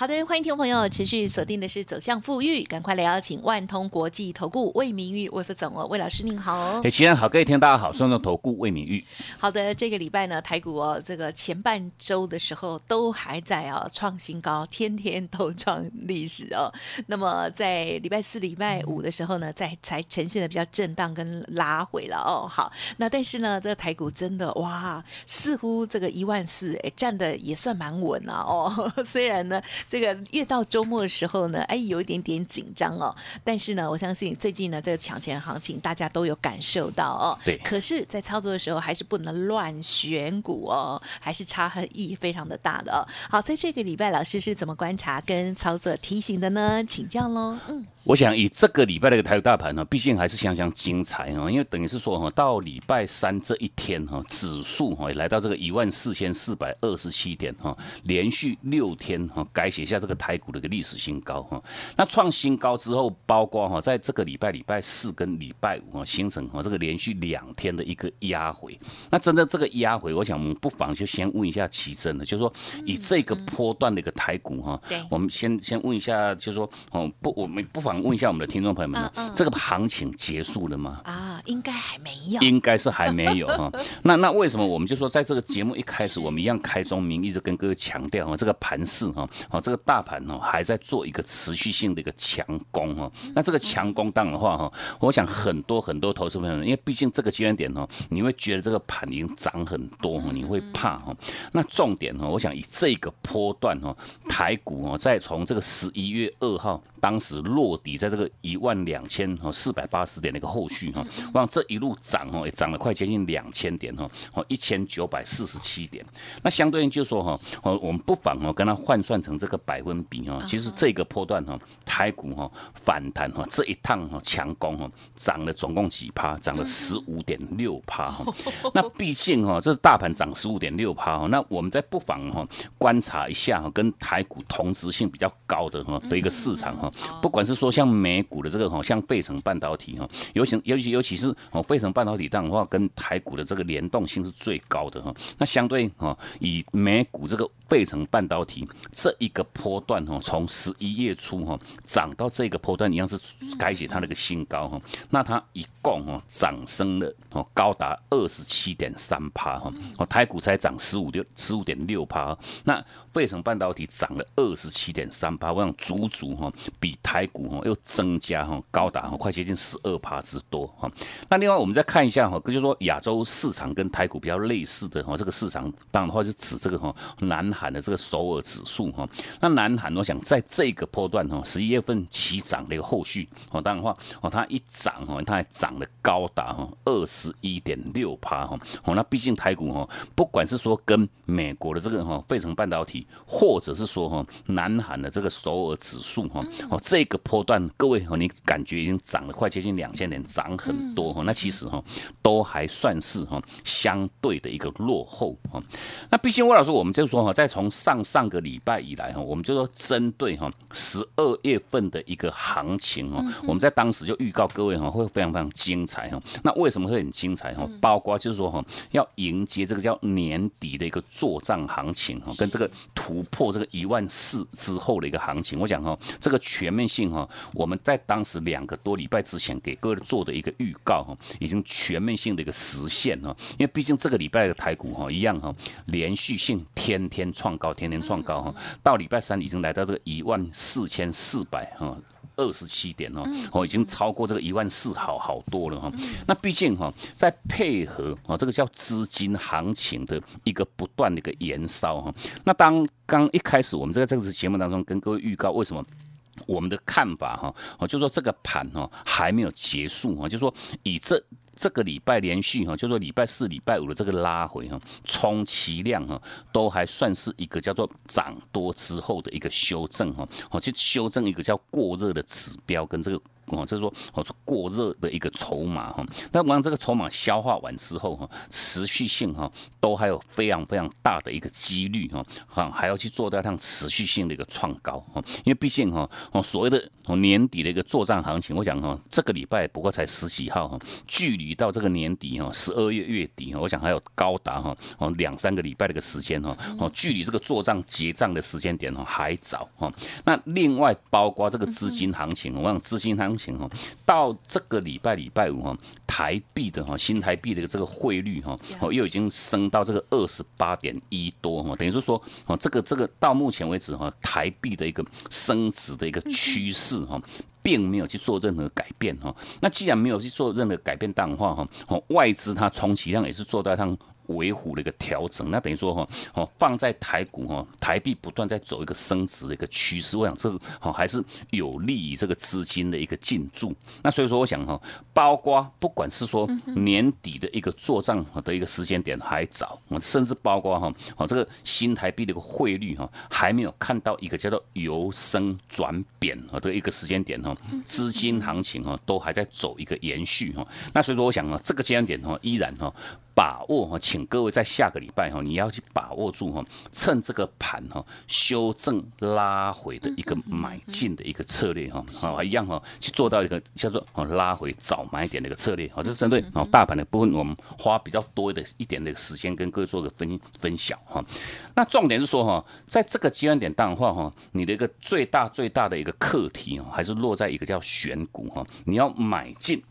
[0.00, 6.80] 好的，欢迎听众朋友持续锁定的是走向富裕，赶快来邀请万通国际投顾魏明玉魏副总哦，魏老师您好哦。
[6.82, 9.04] 哎，齐安好，各位听大家好，双重投顾魏明玉。
[9.38, 16.72] 好的，这个礼拜呢，台股哦，这个前半周的时候都还在啊创新高，天天都创历史哦。
[17.08, 22.48] 那么在礼拜四、礼拜五的时候呢，在才呈现的比较震荡跟拉回了哦。
[22.48, 28.90] 好，那但是呢，这个台股真的哇，似乎这个一万四哎站的也算蛮稳了哦。
[29.04, 29.60] 虽然呢。
[29.90, 33.12] 这个越到周末的时候呢，哎，有一点点紧张哦。
[33.42, 37.36] 但是呢，我相信最近呢，这个抢钱行情大家都有感受到哦。
[37.44, 37.56] 对。
[37.64, 43.02] 可是，在操作的时候，还是不能乱选股哦，还是差异非常的大的哦。
[43.28, 46.84] 好，在这个礼拜，老师是怎么观察跟操作提醒的呢？
[46.84, 47.58] 请教喽。
[47.66, 47.84] 嗯。
[48.04, 61.62] 我想以这个礼拜的一个台股大盘呢，毕竟还是相当精彩哈，因为等于是说哈，到礼拜三这一天哈，指数哈来到这个一万四千四百二十七点哈，连续六天哈改写下这个台股的一个历史新高哈。
[61.94, 68.78] 那创新高之后，包括哈在这个礼拜礼拜四跟礼拜五哈形成哈这个连续两天的一个压回。
[69.10, 72.50] 那真的这个压回，我想我们不妨就先问一下奇珍了，就是说
[72.86, 77.89] 以这个波段的一个台股哈，我们先先问一下，就是说哦不，我们不妨。
[78.02, 81.00] 问一下我们的听众朋友们，这个行情结束了吗？
[81.04, 83.70] 啊，应该还没有，应该是还没有 哈。
[84.02, 93.10] 那那为什么我们就说在这个节目一开始，我们一样开宗明义就跟各位强调哈，这个盘势哈，哦，这个大盘哦还在做一个持续性的一个强攻哈。
[93.34, 101.16] 那这个强攻当的话哈，我想很多很多投资朋友，因为毕竟这个阶段点哦，你会觉得这个盘已经涨很多哈，你会怕哈。
[101.50, 103.96] 那重点哈，我想以这个波段哈，
[104.28, 107.80] 台股哦，再从这个十一月二号当时落。
[107.82, 111.02] 底在这个一万两千哈四百八十点的一个后续哈，
[111.34, 116.04] 望这一路涨哦，也涨了快接近两千点哈，哦一千九百四十七点。
[116.42, 126.36] 那相对应就说哈，哦我们不妨哦跟它换算成这个百分比哈，其实这个波段哈，台股哈反弹哈这一趟哈强攻哈，涨了总共几趴？
[126.36, 128.24] 涨了十五点六趴哈。
[128.74, 136.92] 那毕竟哈，这大盘涨十五点六趴哈，那我们再不妨哈观察一下哈，跟台股同质性比较高的哈的一个市场哈，
[137.22, 137.70] 不管是说。
[137.70, 145.14] 像美股的这个哈，像费城半导体哈，尤其尤其尤其是哦，费城半导体当的话，跟台股的这个联动性是最高的哈。
[145.38, 153.16] 那相对哈，以美股这个费城半导体这一个波段哈，从十一月初哈涨到这个波段一样是
[153.56, 154.78] 改写它那个新高哈。
[155.08, 159.72] 那它一共哈涨升了哦，高达二十七点三趴哈。
[159.96, 167.60] 哦，台股才涨十五六十五点六趴，那费城半导体涨了二十七点三趴，我想足足哈比台股哈。
[167.64, 170.90] 又增加哈，高达哈快接近十二趴之多哈。
[171.28, 179.06] 那另外我们再看一下哈，就是说亚洲市场跟台股比较类似的哈，这个市场当然的话是指这个哈南韩的这个首尔指数哈。
[179.40, 188.58] 那南韩我想在这个波段哈，十一月份起涨的一个后续哦，当然话哦，它一涨哈，它还涨了高达哈二十一点六趴哈。
[188.84, 197.44] 哦，那毕竟台股哈，不管是说跟美国的这个哈费城半导体，或者是说哈南韩的这个首尔指数哈，哦这个波。
[197.50, 201.22] 段各位哈，你感觉已经涨了快接近两千点，涨很多哈。
[201.24, 201.82] 那其实哈，
[202.22, 205.60] 都还算是哈相对的一个落后哈。
[206.10, 216.20] 那毕竟魏老师，我们就说哈，在从上上个礼拜以来哈，我们就说针对哈十二月份的一个行情哈，我们在当时就预告各位哈会非常非常精彩哈。
[216.44, 217.68] 那为什么会很精彩哈？
[217.80, 227.28] 包括就是说哈，要迎接这个叫年底的一个做账行情哈，跟这个突破这个一万四之后的一个行情，我想哈，这个全面性哈。
[227.52, 235.52] 我们在当时两个多礼拜之前给各位做的一个预告哈，已经全面性的一个实现哈，因为毕竟这个礼拜的台股哈一样哈，
[235.86, 241.96] 连续性天天创高，天天创高哈，到礼拜三已经来到这个一万四千四百哈
[242.36, 245.90] 二十七点哦，哦已经超过这个一万四好好多了哈。
[246.26, 252.14] 那毕竟哈，在配合啊这个叫资金行情的一个不断的一个延烧哈。
[252.44, 255.82] 那当刚一开始我们在这个节目当中跟各位预告，为什么？
[256.46, 261.22] 我们的看法哈，哦，就说这个盘哈还没有结束哈，就说以这
[261.54, 266.20] 这个礼拜连续哈，就说礼拜四、礼拜五的这个拉回哈，充其量哈
[266.52, 273.22] 都还算是一个叫做涨多之后的一个修正哈，哦，去修正一个叫过热的指标跟这个。
[273.50, 276.04] 哦，就是说哦是过热的一个筹码哈。
[276.32, 279.50] 那往这个筹码消化完之后哈，持续性哈
[279.80, 285.22] 都还有非常非常大的一个几率哈，哈还要去做到像持续性的一个创高哈。
[285.44, 286.82] 因为毕竟哈哦所谓的
[287.16, 299.92] 年底的一个作战行情，我想哈这个礼拜不过才十几号哈，距离到这个年底哈十二月月底哈，我想还有高达哈哦两三个礼拜的一个时间哈哦，距离这个做账结账的时间点哈还早哈。
[300.24, 303.68] 那另外包括这个资金行情，我想资金行情哈，
[304.04, 305.76] 到这个礼拜礼拜五哈，
[306.06, 317.20] 台币的哈新台币的这个汇率哈哦又已经升到这个二十八点一多哈，等于是说哦这个这个到目前为止哈台币的一个升值的一个趋势哈，
[317.62, 319.34] 并没有去做任何改变哈。
[319.60, 323.96] 那既然没有去做任何改变淡化哈，哦外资它充其量也是做到它。
[324.36, 333.74] 维护的一个调整，那等于说哈，哦，放在台股哈，台币不断在走一个升值的一个趋势，我想这是哦，还是有利于这个资金的一个进驻。
[334.02, 334.80] 那所以说，我想哈，
[335.12, 350.66] 包括不管是说年底的一个做账的一个时间点还早，甚至包括哈，哦，这个新台币的一个汇率哈，还没有看到一个叫做由升转贬啊的一个时间点哈，资金行情哈都还在走一个延续哈。
[350.92, 352.92] 那所以说，我想啊，这个阶段点哈，依然哈。
[353.34, 371.24] 把握哈，请各位在下个礼拜哈，你要去把握住哈，趁这个盘哈修正拉回的一个买进的一个策略哈，啊一样哈，去做到一个叫做哦拉回早买点的一个策略，好，这是针对哦大盘的部分，我们花比较多的一点的时间跟各位做个分分享哈。
[371.74, 379.82] 那重点是说哈，在这个阶段点当话哈，你的一个最大最大的一个课题哈，还是落在一个叫选股哈，你要买进。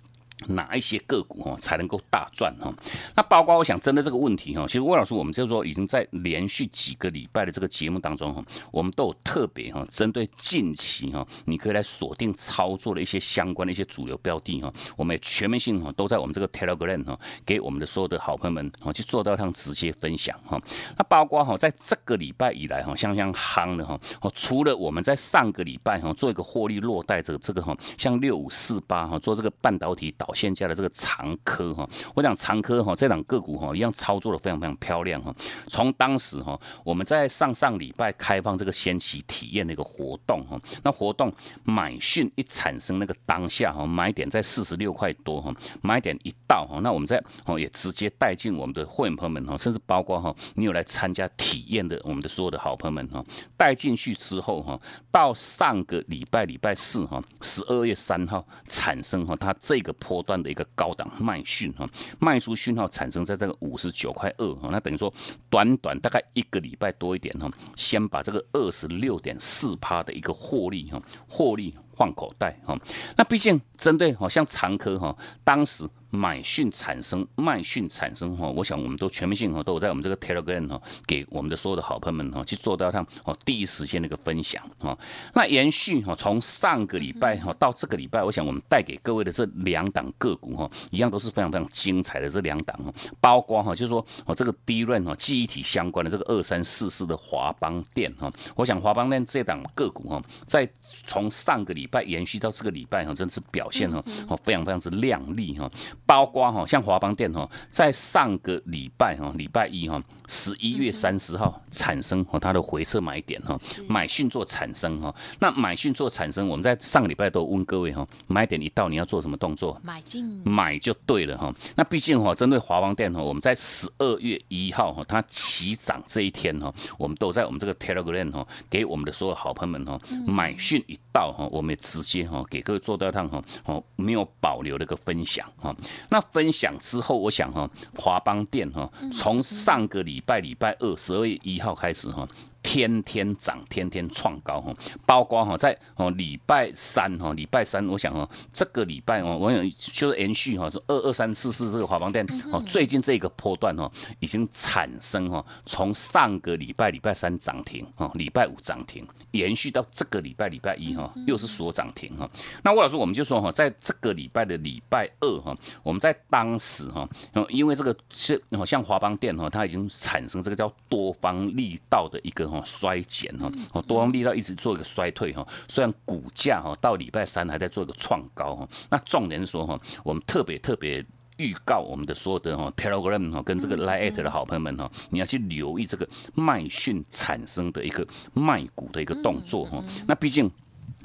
[0.47, 2.73] 哪一些个股哈才能够大赚哈？
[3.15, 8.41] 那包括我想针对这个问题哈，其实魏老师我们就是说已经在连续几个礼拜的这个节目当中哈，
[8.71, 20.57] 我们都有特别哈针对近期哈，你可以来锁定操作的一些相关的一些主流标的哈，我们也全面性哈都在我们这个 Telegram 哈，给我们的所有的好朋友们哈去做到一趟直接分享哈。
[20.97, 30.28] 那包括哈在这个礼拜以来哈，像像夯的哈，哦除了我们在上个礼拜哈做一个获利落袋这个这个哈，像六五四八哈做这个半导体导。
[30.33, 35.33] 现价的这个长科哈，我讲长科哈，这档个股哈一样操作的非常非常漂亮哈。
[35.67, 41.33] 从当时哈，我们在上上礼拜开放这个先期体验的一个活动哈，那活动
[41.63, 53.23] 买讯一产生那个当下哈，买点在四十六块多哈，买点一到哈，那我们在哦也直接带进我们的会员朋友们哈，甚至包括哈你有来参加体验的我们的所有的好朋友们哈，
[53.57, 54.79] 带进去之后哈，
[55.11, 60.18] 到上个礼拜礼拜四哈，十二月三号产生哈，它这个波。
[60.21, 61.87] 段的一个高档卖讯哈，
[62.19, 65.13] 卖出讯号产生在这个五十九块二哈，那等于说
[65.49, 72.77] 短短大概一个礼拜多一点哈，先把这个二十六点四趴的一个获利哈，获利换口袋哈，
[73.17, 75.87] 那毕竟针对好像长科哈，当时。
[76.11, 84.97] 买讯产生，卖讯产生哈，我想我们都全面性哈，都有在我们这个 Telegram 哈，给我们的所有的好朋友们哈，去做到他哦第一时间的一个分享哈。
[85.33, 92.91] 那延续哈，从上个礼拜哈到这个礼拜，我想我们带给各位的这两档个股哈，一样都是非常非常精彩的这两档哈，
[93.21, 100.67] 包括哈，就是说哦这个低润哈记忆体相关的这个二三四四的华邦电哈，我想华邦电这档个股哈，在
[101.05, 105.69] 从上个礼拜延续到这个礼拜哈，真的是表现哈哦非常非常之亮丽哈。
[106.09, 113.55] 包括哈，像华邦电哈，在上个礼拜哈，礼拜一哈，十一月三十号产生哈它的回撤买点哈，
[113.87, 119.79] 买讯做产生哈，那买讯做产生，我们在上个礼拜都问各位哈，买点一到你要做什么动作？
[119.83, 121.53] 买进，买就对了哈。
[121.75, 135.75] 那毕竟哈，针对华邦电哈，我们在十二月一号哈，它起涨这一天哈，我们都在我们这个 Telegram 哈，给我们的所有好朋友们哈，买讯一到哈，我们也直接哈给各位做到一趟哈，哦没有保留的一个分享哈。
[136.07, 142.27] 那分享之后，我想哈，华邦店哈，从上个礼拜礼拜二十二月一号开始哈。
[142.71, 144.71] 天天涨，天天创高哈，
[145.03, 152.23] 包括哈在哦礼拜三哈，礼拜三我想哈，这个礼拜哦，我想就是延续哈，是二二三四四这个华邦店
[152.53, 162.29] 哦，最近这个波段哈，已经产生哈，从上个礼拜礼拜三涨停哦，礼拜五涨停，延续到这个礼拜礼拜一哈，又是所涨停哈。
[162.61, 167.09] 那魏老师我们就说哈，在这个礼拜的礼拜二哈，我们在当时哈，
[167.49, 172.58] 因为这个是像华邦店哈，它已经产生这个叫多方力道的一个。
[172.59, 181.03] 哦，衰减哈，哦，多方力道一直做一个衰退哈，虽然股价哈到礼拜三还在做一个创高哈，那重点是说哈，我们特别特别
[181.37, 190.51] 预告我们的所有的哈 Telegram 哈跟这个 Line 的好朋友们哈，你要去留意这个卖讯产生的一个卖股的一个动作哈，那毕竟。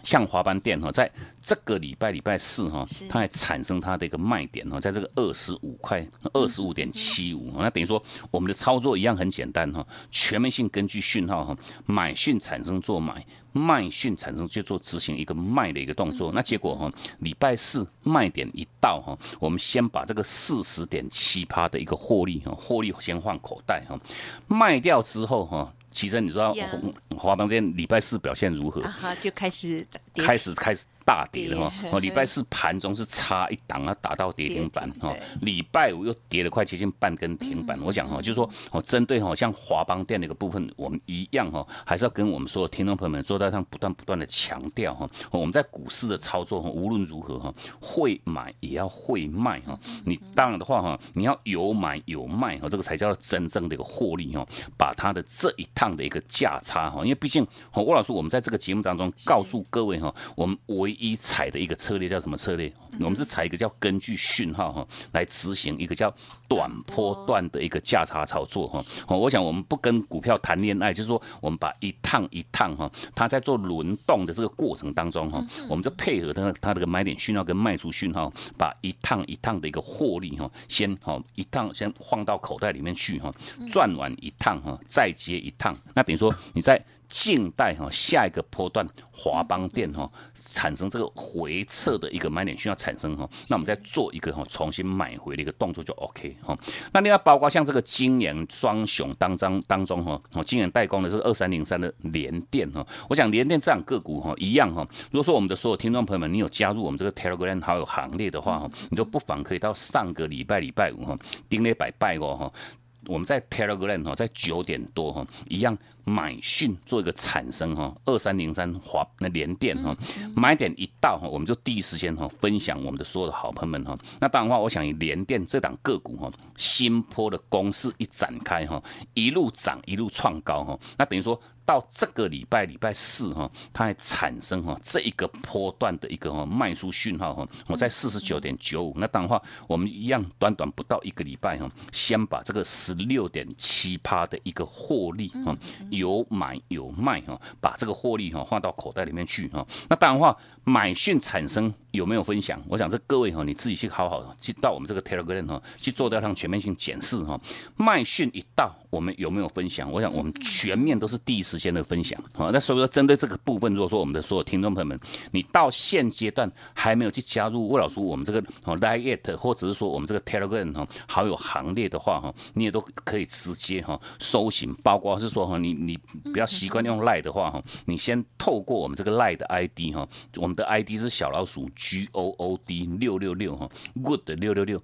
[0.04, 1.11] 像华邦店哈，在
[1.42, 11.56] 这个礼拜礼拜四哈，它还产生它的一个卖点哈，在这个二十五块二十五点七五，那等于说我们的操作一样很简单哈，全面性根据讯号哈，
[11.87, 13.25] 买讯产生做买。
[13.56, 23.96] 卖讯产生就做执行一个卖的一个动作，那结果哈，礼拜四卖点一到哈，我们先把这个四十点七趴的一个获利哈，获利先放口袋哈，
[24.49, 26.68] 卖掉之后哈，其实你知道呀
[27.16, 28.82] 华邦店礼拜四表现如何？
[28.82, 29.86] 啊哈，就开始
[30.16, 37.78] 开始开始大跌了哈，哦，礼拜四盘中是差一档啊，打到跌停板哈礼拜五又跌了快接近半根停板。
[37.82, 49.78] 我想哈，就是说哦，针对哈像华邦店那个部分，我们一样哈，还是要跟我们所有听众朋友们做到上不断不断的强调哈，哦我们在股市的操作哈，无论如何哈，会买也要会卖哈。
[50.04, 54.46] 你当然的话哈，你要有买有卖哈，这个才叫做真正的一个获利哈，
[54.78, 62.72] 把它的这一趟的一个价差哈，因为毕竟哈，郭老师我们在这个节目当中告诉各位哈，我们唯一采的一个策略叫什么策略？
[63.00, 66.14] 我们是采一个叫根据讯号哈来执行一个叫
[66.48, 68.80] 短波段的一个价差操作哈。
[69.08, 83.34] 哦，我想我们不跟股票谈恋爱，就是说我们把一趟一趟哈，它在做轮动的这个过程当中哈，我们就配合它它这个买点讯号跟卖出讯号，把一趟一趟的一个获利哈，先哈一趟先放到口袋里面去哈，
[83.68, 86.80] 赚完一趟哈，再接一趟，那等于说你在。
[87.08, 96.56] 静待哈下一个波段华邦电哈产生这个回撤的一个买点需要产生哈，那我们再做一个哈重新买回的一个动作就 OK 哈。
[96.92, 104.87] 那另外包括像这个金元双雄当中当中哈，哦金元代工的这个二三零三的联电哈，我想联电这样个股哈一样哈。
[105.11, 111.18] 如果说我们的所有听众朋友们，你有加入我们这个 Telegram 好友行列的话哈，你就不妨可以到上个礼拜礼拜五哈，
[111.49, 112.52] 丁了百拜哦哈。
[113.06, 119.96] 我们在 Telegram 哈，在九点多哈，一样买讯做一个产生哈，二三零三华那联电哈，
[120.34, 123.99] 买点一到哈，我们就第一时间哈分享我们的所有的好朋友们哈。
[124.20, 128.82] 那当然的话，我想以联电这档个股哈，新坡的攻势一展开哈，
[129.14, 131.40] 一路涨一路创高哈，那等于说。
[131.66, 145.56] 到这个礼拜礼拜四哈，它还产生哈这一个波段的一个哈卖出讯号哈，我在四十九点九五，那当然话我们一样短短不到一个礼拜哈，先把这个十六点七趴的一个获利哈，
[145.90, 152.62] 有买有卖哈，把这个获利哈放到口袋里面去哈，那当然话买讯产生有没有分享？
[152.68, 157.40] 我想这各位哈，你自己去好好去到我们这个 Telegram 哈，去做掉趟全面性检视哈，
[157.76, 159.90] 卖讯一到，我们有没有分享？
[159.90, 162.50] 我想我们全面都是第一时间的分享啊。
[162.52, 164.99] 那所以说，针对这个部分，如果说我们的所有听众朋友们，
[165.30, 182.58] 你到现阶段还没有去加入魏老师我们这个哦 Line 或者是说我们这个 Telegram 哈好友行列的话哈，你也都可以直接哈搜寻，包括是说哈你你比较习惯用 Line 的话哈，你先透过我们这个 Line 的 ID 哈，我们的 ID 是小老鼠 G O O
[182.66, 183.70] D 六六六哈
[184.02, 184.82] ，Good 六六六。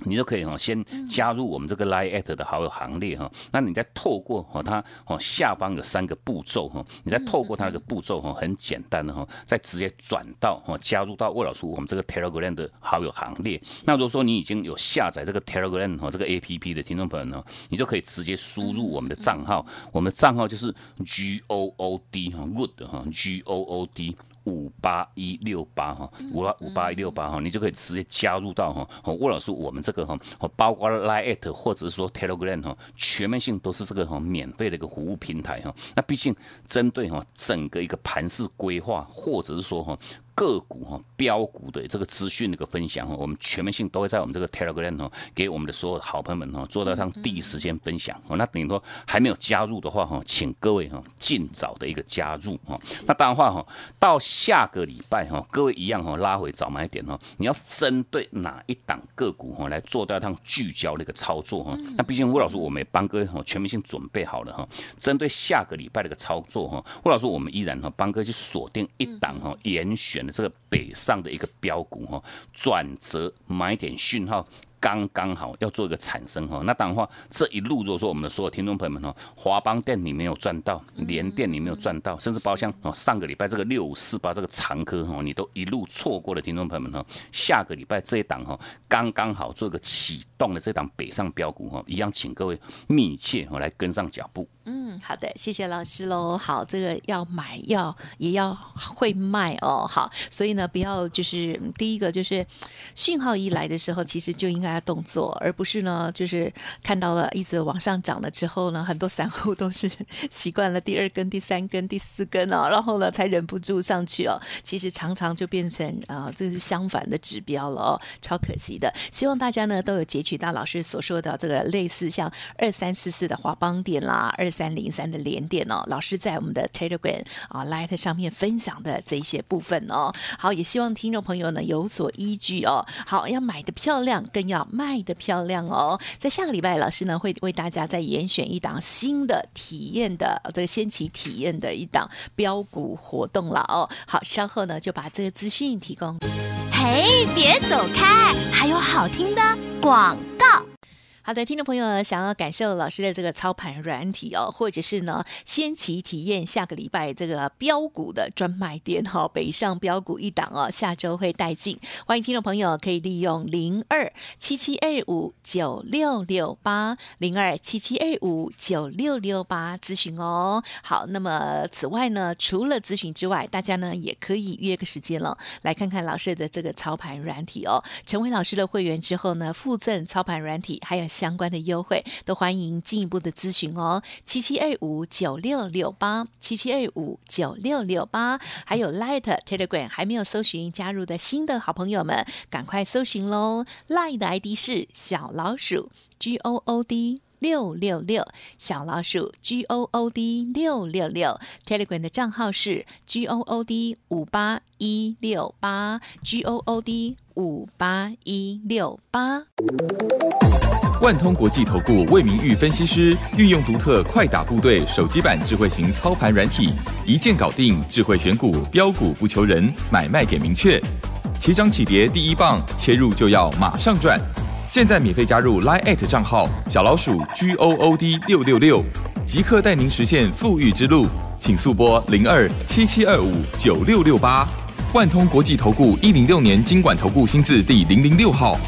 [0.00, 3.30] 你就可以哈，先加入我们这个 Line at 的好友行列哈。
[3.52, 13.60] 那你再透过哈它哦下方有三个步骤哈，你再透过它那个步骤哈，很简单的哈，再直接转到哈加入到魏老师我们这个 Telegram 的好友行列。
[13.86, 20.74] 那如果说你已经有下载这个 Telegram 哈这个 APP 的听众朋友呢，你就可以直接输入我们的账号，我们的账号就是
[21.04, 24.16] G O O D 哈 Good 哈 G O O D。
[24.44, 30.18] 五八一六八哈，五八五八一六八哈，你就可以直接加入到哈，魏老师我们这个哈，
[30.56, 35.74] 包括 Line 或者是说 Telegram 哈，全面性都是这个哈免费的一个服务平台哈。
[35.94, 36.34] 那毕竟
[36.66, 39.98] 针对哈整个一个盘式规划，或者是说哈。
[40.34, 48.36] 个股哈标股的这个资讯的一个分享哈，我们全面性都会在我们这个 Telegram 哦，给我们的所有好朋友们哈，做到上第一时间分享哦。
[48.36, 52.76] 那等于说还没有加入的话哈，请各位哈尽早的一个加入哈。
[53.06, 53.64] 那当然话哈，
[54.00, 61.78] 到下个礼拜哈，各位一样哈拉回早买点哈，你要针对哪一档个股哈来做到趟聚焦的一个操作哈。
[61.96, 70.23] 那毕竟吴老师我们也帮各位哈全面性准备好了哈，针对下个礼拜的一个操作哈，吴老师我们依然哈帮各位去锁定一档哈严选。
[70.32, 74.46] 这个北上的一个标股哈，转折买点讯号
[74.80, 76.60] 刚刚好要做一个产生哈。
[76.64, 94.48] 那当然话，这一路如果说我们的所有听众朋友们哦，华邦店你没有赚到，联电你没有赚到，甚至包厢哦上个礼拜这个六五四八这个长科哈，你都一路错过了听众朋友们哈，下个礼拜这一档哈，刚刚好做一个启动的这档北上标股哈，一样请各位密切哈来跟上脚步。
[94.66, 96.38] 嗯，好的，谢谢老师喽。
[96.38, 99.86] 好，这个要买要也要会卖哦。
[99.86, 102.46] 好，所以呢，不要就是第一个就是
[102.94, 106.50] 讯号一来的时候，其实就应该要动作，而不是呢就是
[106.82, 109.90] 看到了一直往上涨了之后呢，很多散户都是
[110.30, 114.40] 习惯了第二根、第三根、第四根哦， 然后呢才忍不住上去哦。
[114.62, 118.90] 其实常常就变成啊，这是相反的指标了哦，超可惜的。
[119.12, 124.50] 希望大家呢都有截取到老师所说的这个类似像二三四四的华邦点啦，二。
[124.54, 132.86] 三零三的连点哦，老师在我们的 Telegram 啊 Light 上面分享的这一些部分哦，好，也希望听众朋友呢有所依据哦。
[133.04, 135.98] 好，要买的漂亮，更要卖的漂亮哦。
[136.20, 143.90] 在下个礼拜，老师呢会为大家再严选一档新的体验的这个先期体验的一档标股活动了哦。
[144.06, 146.16] 好，稍后呢就把这个资讯提供。
[146.70, 149.42] 嘿，别走开，还有好听的
[149.80, 150.73] 广告。
[151.26, 170.62] 好的，听众朋友想要感受老师的这个操盘软体哦，或者是呢先期体验下个礼拜这个标股的专卖店哈，北上标股一档哦，下周会带进，欢迎听众朋友可以利用零二七七二五九六六八零二七七二五九六六八咨询哦。
[170.82, 177.82] 好，那么此外呢，除了咨询之外，大家呢也可以约个时间了，来看看老师的这个操盘软体哦。
[178.04, 181.08] 成为老师的会员之后呢，附赠操盘软体，还有。
[181.14, 198.26] 相关的优惠都欢迎进一步的咨询哦，七七二五九六六八，七七二五九六六八，还有 Light Telegram 还没有搜寻加入的新的好朋友们，赶快搜寻喽！Light 的 ID 是小老鼠 G O O D 六六六，
[198.58, 209.44] 小老鼠 G O O D 六六六，Telegram 的账号是 G O O D 五八一六八，G O O D 五八一六八。
[211.04, 216.72] 万通国际投顾魏明玉分析师运用独特快打部队手机版智慧型操盘软体，
[217.04, 220.82] 一键搞定智慧选股标股不求人，买卖点明确，
[221.38, 224.18] 起涨起跌第一棒，切入就要马上赚。
[224.66, 228.82] 现在免费加入 Line 账号小老鼠 G O O D 六六六，
[229.26, 231.06] 即刻带您实现富裕之路，
[231.38, 234.48] 请速拨零二七七二五九六六八。
[234.94, 238.58] 万通国际投顾一零六年经管投顾新字第零零六号。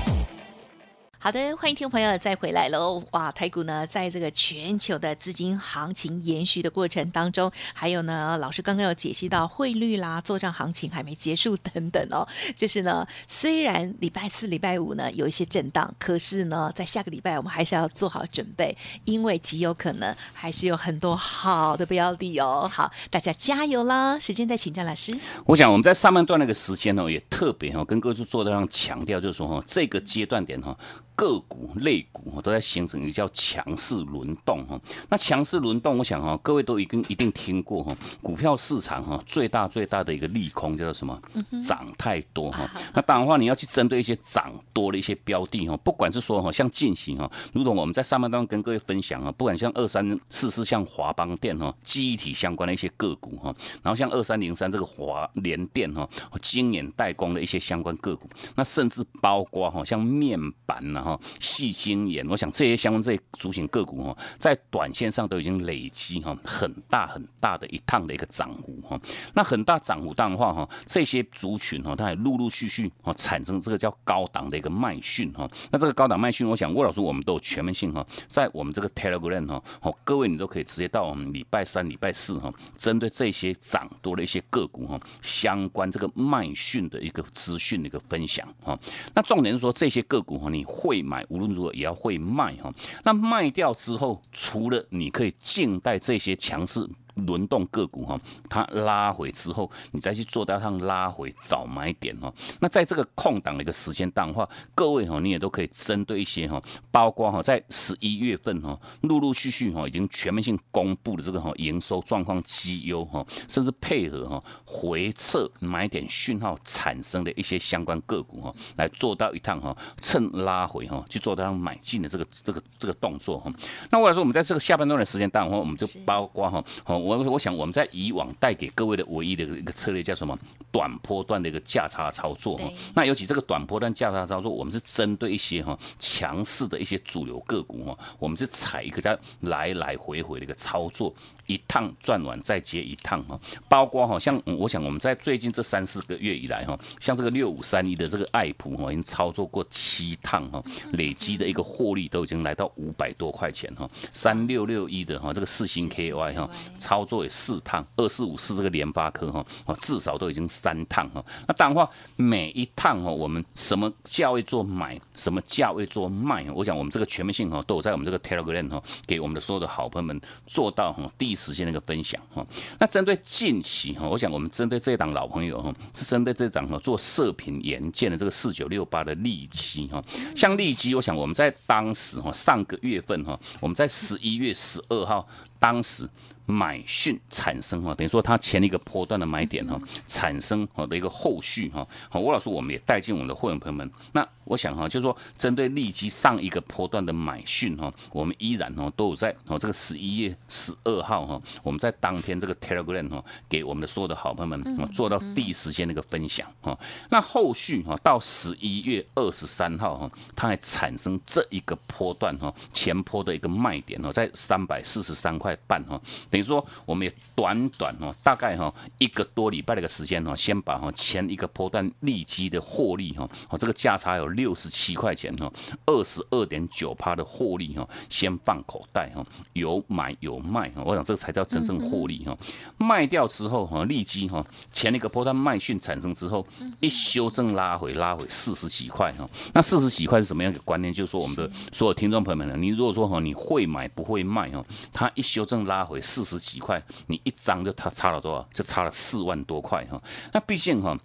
[1.27, 3.03] 好的，欢迎听众朋友再回来喽！
[3.11, 12.25] 哇，台股呢，在这个全球的资金行情延续的过程当中，还有呢，老师刚刚有解析到汇率啦、做账行情还没结束等等哦。
[12.55, 22.71] 就是呢，虽然礼拜四、礼拜五呢有一些震荡，可是呢，在下个礼拜我们还是要做好准备，因为极有可能还是有很多好的标的哦。
[22.73, 24.17] 好，大家加油啦！
[24.17, 25.13] 时间再请教老师。
[25.45, 30.79] 我想我们在上半段那个时间呢，也特别哈，跟各位做做这样强调，就是说哈，这个阶段点哈。
[31.17, 34.79] 个股、类股都在形成一个叫强势轮动哈。
[35.09, 37.97] 那强势轮动，我想哈，各位都已经一定听过哈。
[38.23, 41.19] 股票市场哈，最大最大的一个利空叫做什么？
[41.67, 42.71] 涨太多哈。
[42.95, 56.07] 那当然话，你要去针对一些涨多的一些标的哈，不管是说哈，像进行哈，如同我们在上半段跟各位分享啊，不管像二三四四像华邦电哈，记忆体相关的一些个股哈，然后像二三零三这个华联电哈，
[56.43, 61.06] 晶圆代工的一些相关个股，那甚至包括哈，像面板呐。
[61.07, 69.01] 哈，细晶眼，我想这些相关这些主型个股哈，在短线上都已经累积哈很大很大的一趟的一个涨幅哈。
[69.35, 75.49] 那很大涨幅的话哈，这些族群哈，它也陆陆续续哈产生这个叫高档的一个卖讯哈。
[75.71, 88.77] 那这个高档卖讯，我想魏老师我们都有全面性哈，在我们这个 Telegram 哈，好，各位你都可以直接到我们礼拜三、礼拜四哈，针对这些涨多的一些个股哈，相关这个卖讯的一个资讯的一个分享哈。
[89.15, 90.96] 那重点是说这些个股哈，你会。
[90.97, 92.73] 会买，无论如何也要会卖哈。
[93.05, 96.89] 那卖掉之后，除了你可以静待这些强势。
[97.25, 102.33] 轮动个股哈，它拉回之后，你再去做到它拉回早买点哈。
[102.61, 123.51] 那在这个空档的一个时间段的话，各位哈，你也都可以针对一些哈，包括哈，在十一月份哈，陆陆续续哈，已经全面性公布的这个哈营收状况绩优哈，甚至配合哈回撤买点讯号产生的一些相关个股哈，来做到一趟哈，趁拉回哈，去做到买进的这个这个这个动作哈。
[123.91, 127.06] 那或者说我们在这个下半段的时间段的话，我们就包括哈，好。
[127.07, 130.37] 我我想我们在以往带给各位的唯一的一个策略叫什么？
[130.73, 132.65] 短波段的一个价差操作哈。
[132.95, 141.15] 那尤其这个短波段价差操作，我们是针对一些哈强势的一些主流个股哈，我们是采一个叫来来回回的一个操作。
[141.47, 150.63] 一趟转完再接一趟哈，包括哈像我想我们在最近这三四个月以来哈，像这个六五三一的这个爱普哈，已经操作过七趟哈，
[150.95, 153.89] 累积的一个获利都已经来到五百多块钱哈。
[154.13, 159.47] 三六六一的哈这个四星 KY 哈，操作也四趟，二四五四这个联发科哈，
[159.79, 161.25] 至少都已经三趟哈。
[161.47, 171.36] 那当然话每一趟哈，我们什么价位做买，什么价位做卖，我想我们这个全面性哈，都有在我们这个 Telegram 哈，给我们的所有的好朋友们做到哈第。
[171.37, 172.45] 实现那个分享哈，
[172.81, 180.03] 那针对近期哈，我想我们针对这档老朋友哈，是针对这档哈做射频元件的这个四九六八的利基哈，
[180.35, 185.29] 像利基，我想我们在当时哈上个月份哈，我们在十一月十二号
[185.61, 186.09] 当时。
[186.49, 191.85] 买讯产生哈，等于说它前一个波段的买点哈，产生好的一个后续哈。
[192.09, 193.91] 好，吴老师我们也带进我们的会员朋友们。
[194.13, 206.79] 那我想哈，就是说针对利基上一个波段的买讯哈，我们依然哈都有在哦这个十一月十二号哈，我们在当天这个 Telegram 哈，给我们的所有的好朋友们做到第一时间的一个分享哈。
[207.11, 216.01] 那后续哈到十一月二十三号哈，它还产生这一个波段哈前坡的一个卖点哦，在三百四十三块半哈。
[216.31, 225.51] 等于说，我们也短短哦，大概哈一个多礼拜的一个时间哦，先把哈前一个波段利基的获利哈，哦这个价差有六十七块钱哈，
[225.87, 232.37] 二十二点九趴的获利哈，先放口袋哈，有买有卖哈，我想这个才叫真正获利哈。
[232.77, 236.47] 卖掉之后哈，利基哈前一个波段卖讯产生之后，
[236.81, 240.93] 一修正拉回拉回四十几块哈，那四十几块是什么样的观念？
[240.93, 246.27] 就是说我们的所有听众朋友们呢，你如果说哈你会买不会卖哈，它一修正拉回四。
[246.27, 248.49] 十几块，你一张就差差了多少？
[248.53, 250.03] 就差了四万多块哈。
[250.33, 250.99] 那毕竟哈，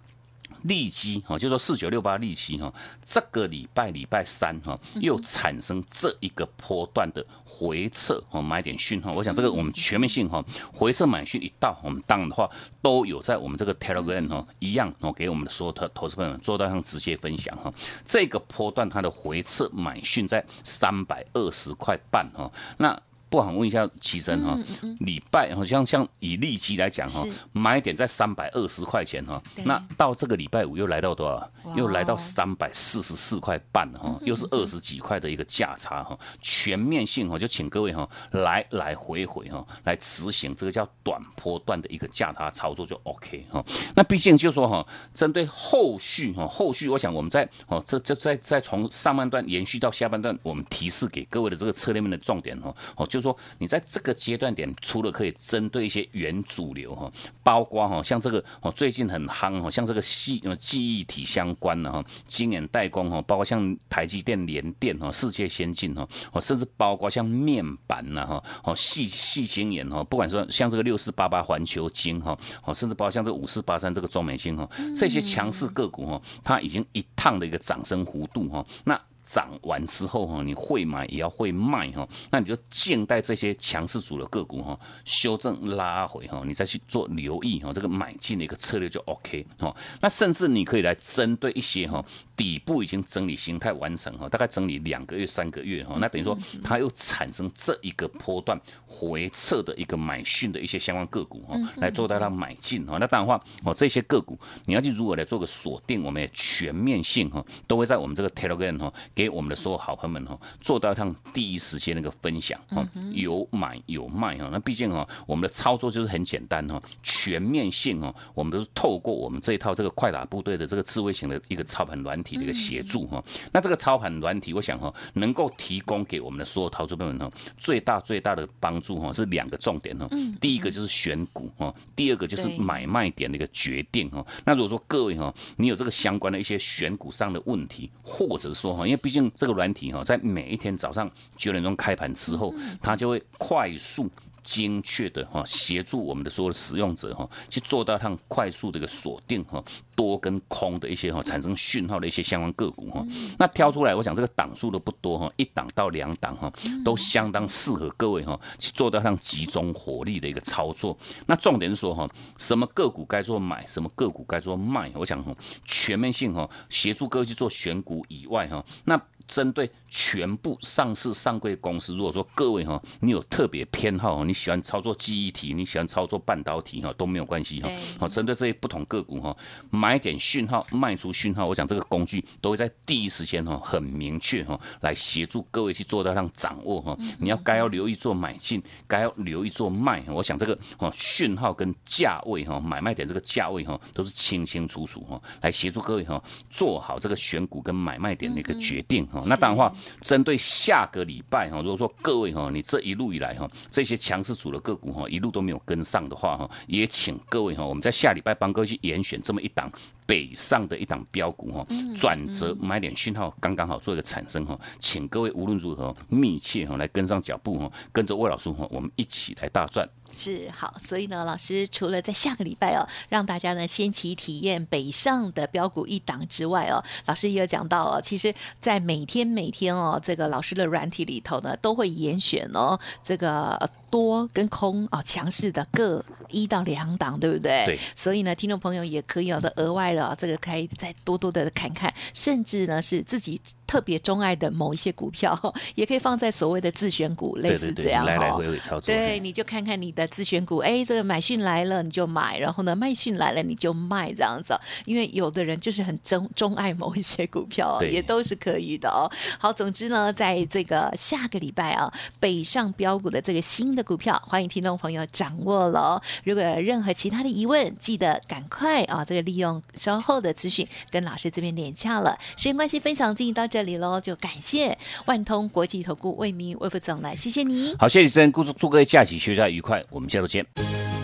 [0.64, 2.72] 利基哈，就说四九六八利基哈，
[3.04, 9.12] 这个礼拜礼拜三哈，又产生这一个波段的回撤哈，买点讯号。
[9.12, 17.72] 我想这个我们全面性哈，回撤买讯一到，我们当然的话都有在我们这个 Telegram 哈，一样哦，给我们的所有投投资朋友做到上直接分享哈。
[18.04, 23.00] 这个波段它的回撤买讯在三百二十块半哈，那。
[23.32, 24.58] 不妨问一下齐真哈，
[25.00, 31.50] 礼拜好像像以利息来讲哈，买点在三百二十块钱哈，那到这个礼拜五又来到多少？
[31.74, 36.18] 又来到三百四十四块半哈，又是二十几块的一个价差哈。
[36.42, 43.64] 全面性哈，就请各位哈来来回回哈来执行这个叫短波段的一个价差操作就 OK 哈。
[43.96, 53.21] 那毕竟就说哈，针对后续哈，后续我想我们在哦这这再再从上半段延续到下半段，我们提示给各位的这个策略面的重点哈，哦就。
[53.22, 57.10] 说你在这个阶段点，除了可以针对一些原主流哈，
[57.42, 79.00] 包括哈像这个哦最近很夯哈，像这个细记忆体相关的哈，晶圆代工哈，包括像台积电、联电哈，世界先进哈，哦甚至包括像面板呐哈，哦细细晶圆哈，不管说像这个六四八八环球晶哈，哦甚至包括像这五四八三这个中美晶哈，这些强势个股哈，它已经一趟的一个涨升幅度哈，那。
[79.24, 89.74] 涨完之后哈，你会买也要会卖哈，那你就静待这些强势组的个股哈修正拉回哈，你再去做留意哈，这个买进的一个策略就 OK 哈。
[90.00, 92.04] 那甚至你可以来针对一些哈
[92.36, 102.98] 底部已经整理形态完成哈，大概整理两个月三个月哈，那等于说它又产生这一个波段回撤的一个买讯的一些相关个股哈，来做到它买进哈。
[102.98, 108.92] 那当然话哦，这些个股你要去如何来做个锁定，我们也全面性哈，都会在我们这个 Telegram 哈。
[109.14, 114.48] 给我们的所有好朋友们哈，做到一趟第一时间那个分享哈，有买有卖哈。
[114.52, 123.22] 那毕竟哈，我们的操作就是很简单哈，全面性哈，我们都是透过我们这一套这个快打部队的这个智慧型的一个操盘软体的一个协助哈。
[123.52, 130.08] 那这个操盘软体，我想哈，能够提供给我们的所有投资朋友们哈，最大最大的帮助哈，是两个重点哈。
[130.40, 134.24] 第一个就是选股哈，第二个就是买卖点的一个决定哈。
[134.44, 144.08] 那如果说各位哈，你有这个相关的一些选股上的问题，或者说哈，因为毕竟这个软体哈，在每一天早上九点钟开盘之后，它就会快速。
[144.42, 149.62] 精确的哈协助我们的所有的使用者哈去做到它快速的一个锁定哈
[149.94, 153.04] 多跟空的一些哈产生讯号的一些相关个股哈
[153.38, 156.52] 那挑出来我想这个档数都不多哈一档到两档哈
[156.84, 169.00] 都相当适合各位哈去做到像集中火力的一个操作那重点是说哈什么个股该做买什么个股该做卖我想哈全面性哈协助各位去做选股以外哈那。
[169.32, 177.70] 针对全部上市上柜公司，如果说各位哈，你有特别偏好，你喜欢操作记忆体，你喜欢操作半导体哈，都没有关系哈。
[177.98, 179.34] 好，针对这些不同个股哈，
[179.70, 186.94] 买点讯号，卖出讯号，我想这个工具都会在第一时间哈，很明确哈，来协助各位去做到让掌握哈。
[187.18, 190.04] 你要该要留意做买进，该要留意做卖。
[190.08, 199.21] 我想这个哦讯号跟价位哈，买卖点这个价位哈，都是清清楚楚哈，来协助各位哈，做好这个选股跟买卖点的一个决定哈。
[199.28, 209.70] 那当然话，针对下个礼拜哈，如果说各位哈，你这一路以来哈，这些强势组的个股哈，一路都没有跟上的话哈，也请各位哈，我们在下礼拜帮各位去严选这么一档
[210.06, 219.88] 北上的一档标股哈，转折买点讯号刚刚好做一个产生哈，请各位无论如何密切哈来跟上脚步哈，跟着魏老师哈，我们一起来大赚。
[220.12, 237.64] 是好，所以呢，老师除了在下个礼拜哦，让大家呢先期体验北上的标股一档之外哦，老师也有讲到哦，其实，在每天每天哦，这个老师的软体里头呢，都会严选哦，这个多跟空哦，强势的各一到两档，对不对？
[237.66, 237.78] 对。
[237.94, 243.40] 所以呢，听众朋友也可以有的额外的这个可以再多多的看看，甚至呢是自己
[243.72, 245.34] 特别钟爱的某一些股票，
[245.74, 248.82] 也可以放在所谓的自选股，类似这样来来回回操作。
[248.82, 250.06] 对，你就看看你的。
[250.08, 254.54] 自选股，哎，这个买讯来了你就买，然后呢卖讯来了你就卖，这样子。
[254.84, 259.08] 因为有的人就是很钟钟爱某一些股票，也都是可以的哦。
[259.38, 266.02] 好，总之呢，在这个下个礼拜啊，北上标股的这个新的股票，欢迎听众朋友掌握了。
[266.24, 272.18] 如果有任何其他的疑问，记得赶快啊，这个利用稍后的资讯跟老师这边连洽了。
[272.36, 277.74] 时间关系，分享进行到这里喽，就感谢万通国际投顾魏明魏副总了，谢谢你。
[277.78, 279.84] 好，谢谢真，祝祝各位假期休假愉快。
[279.90, 280.46] 我们下周见。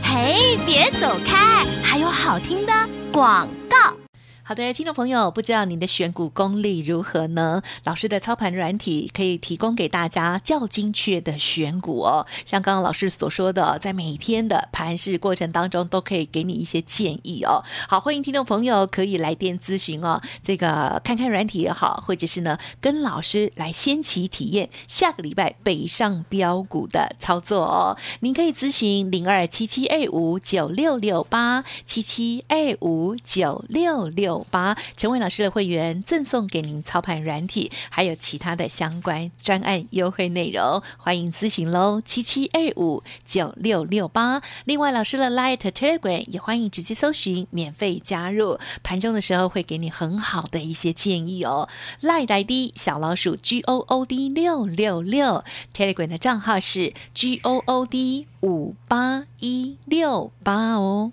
[0.02, 2.72] 嘿，别走开，还有好听的
[3.12, 3.97] 广告。
[4.48, 7.60] 好的，听众朋友，不知道您的选股功力如何呢？
[7.84, 12.26] 老师的操盘软体可以提供给大家较精确的选股哦。
[12.46, 17.62] 像刚刚老师所说的，在每天的盘市过程当中，都可以给你一些建议哦。
[17.86, 20.18] 好，欢迎听众朋友可以来电咨询哦。
[20.42, 27.98] 这个看看软体也好，或者是呢跟老师来先期体验下个礼拜北上标股的操作哦。
[28.20, 34.37] 您可以咨询零二七七二五九六六八七七二五九六六。
[34.50, 44.42] 八成为老师的会员，赠送给您操盘软体，还有其他的相关专案优惠内容，欢迎咨询喽，七七二五九六六八。
[44.64, 48.58] 另外，老师的 Light Telegram 也欢迎直接搜寻，免费加入。
[48.82, 51.68] 盘中的时候会给你很好的一些建议哦。
[52.02, 61.12] Light ID 小老鼠 G O O D 六六六，Telegram 的账号是 G O O D 五八一六八哦。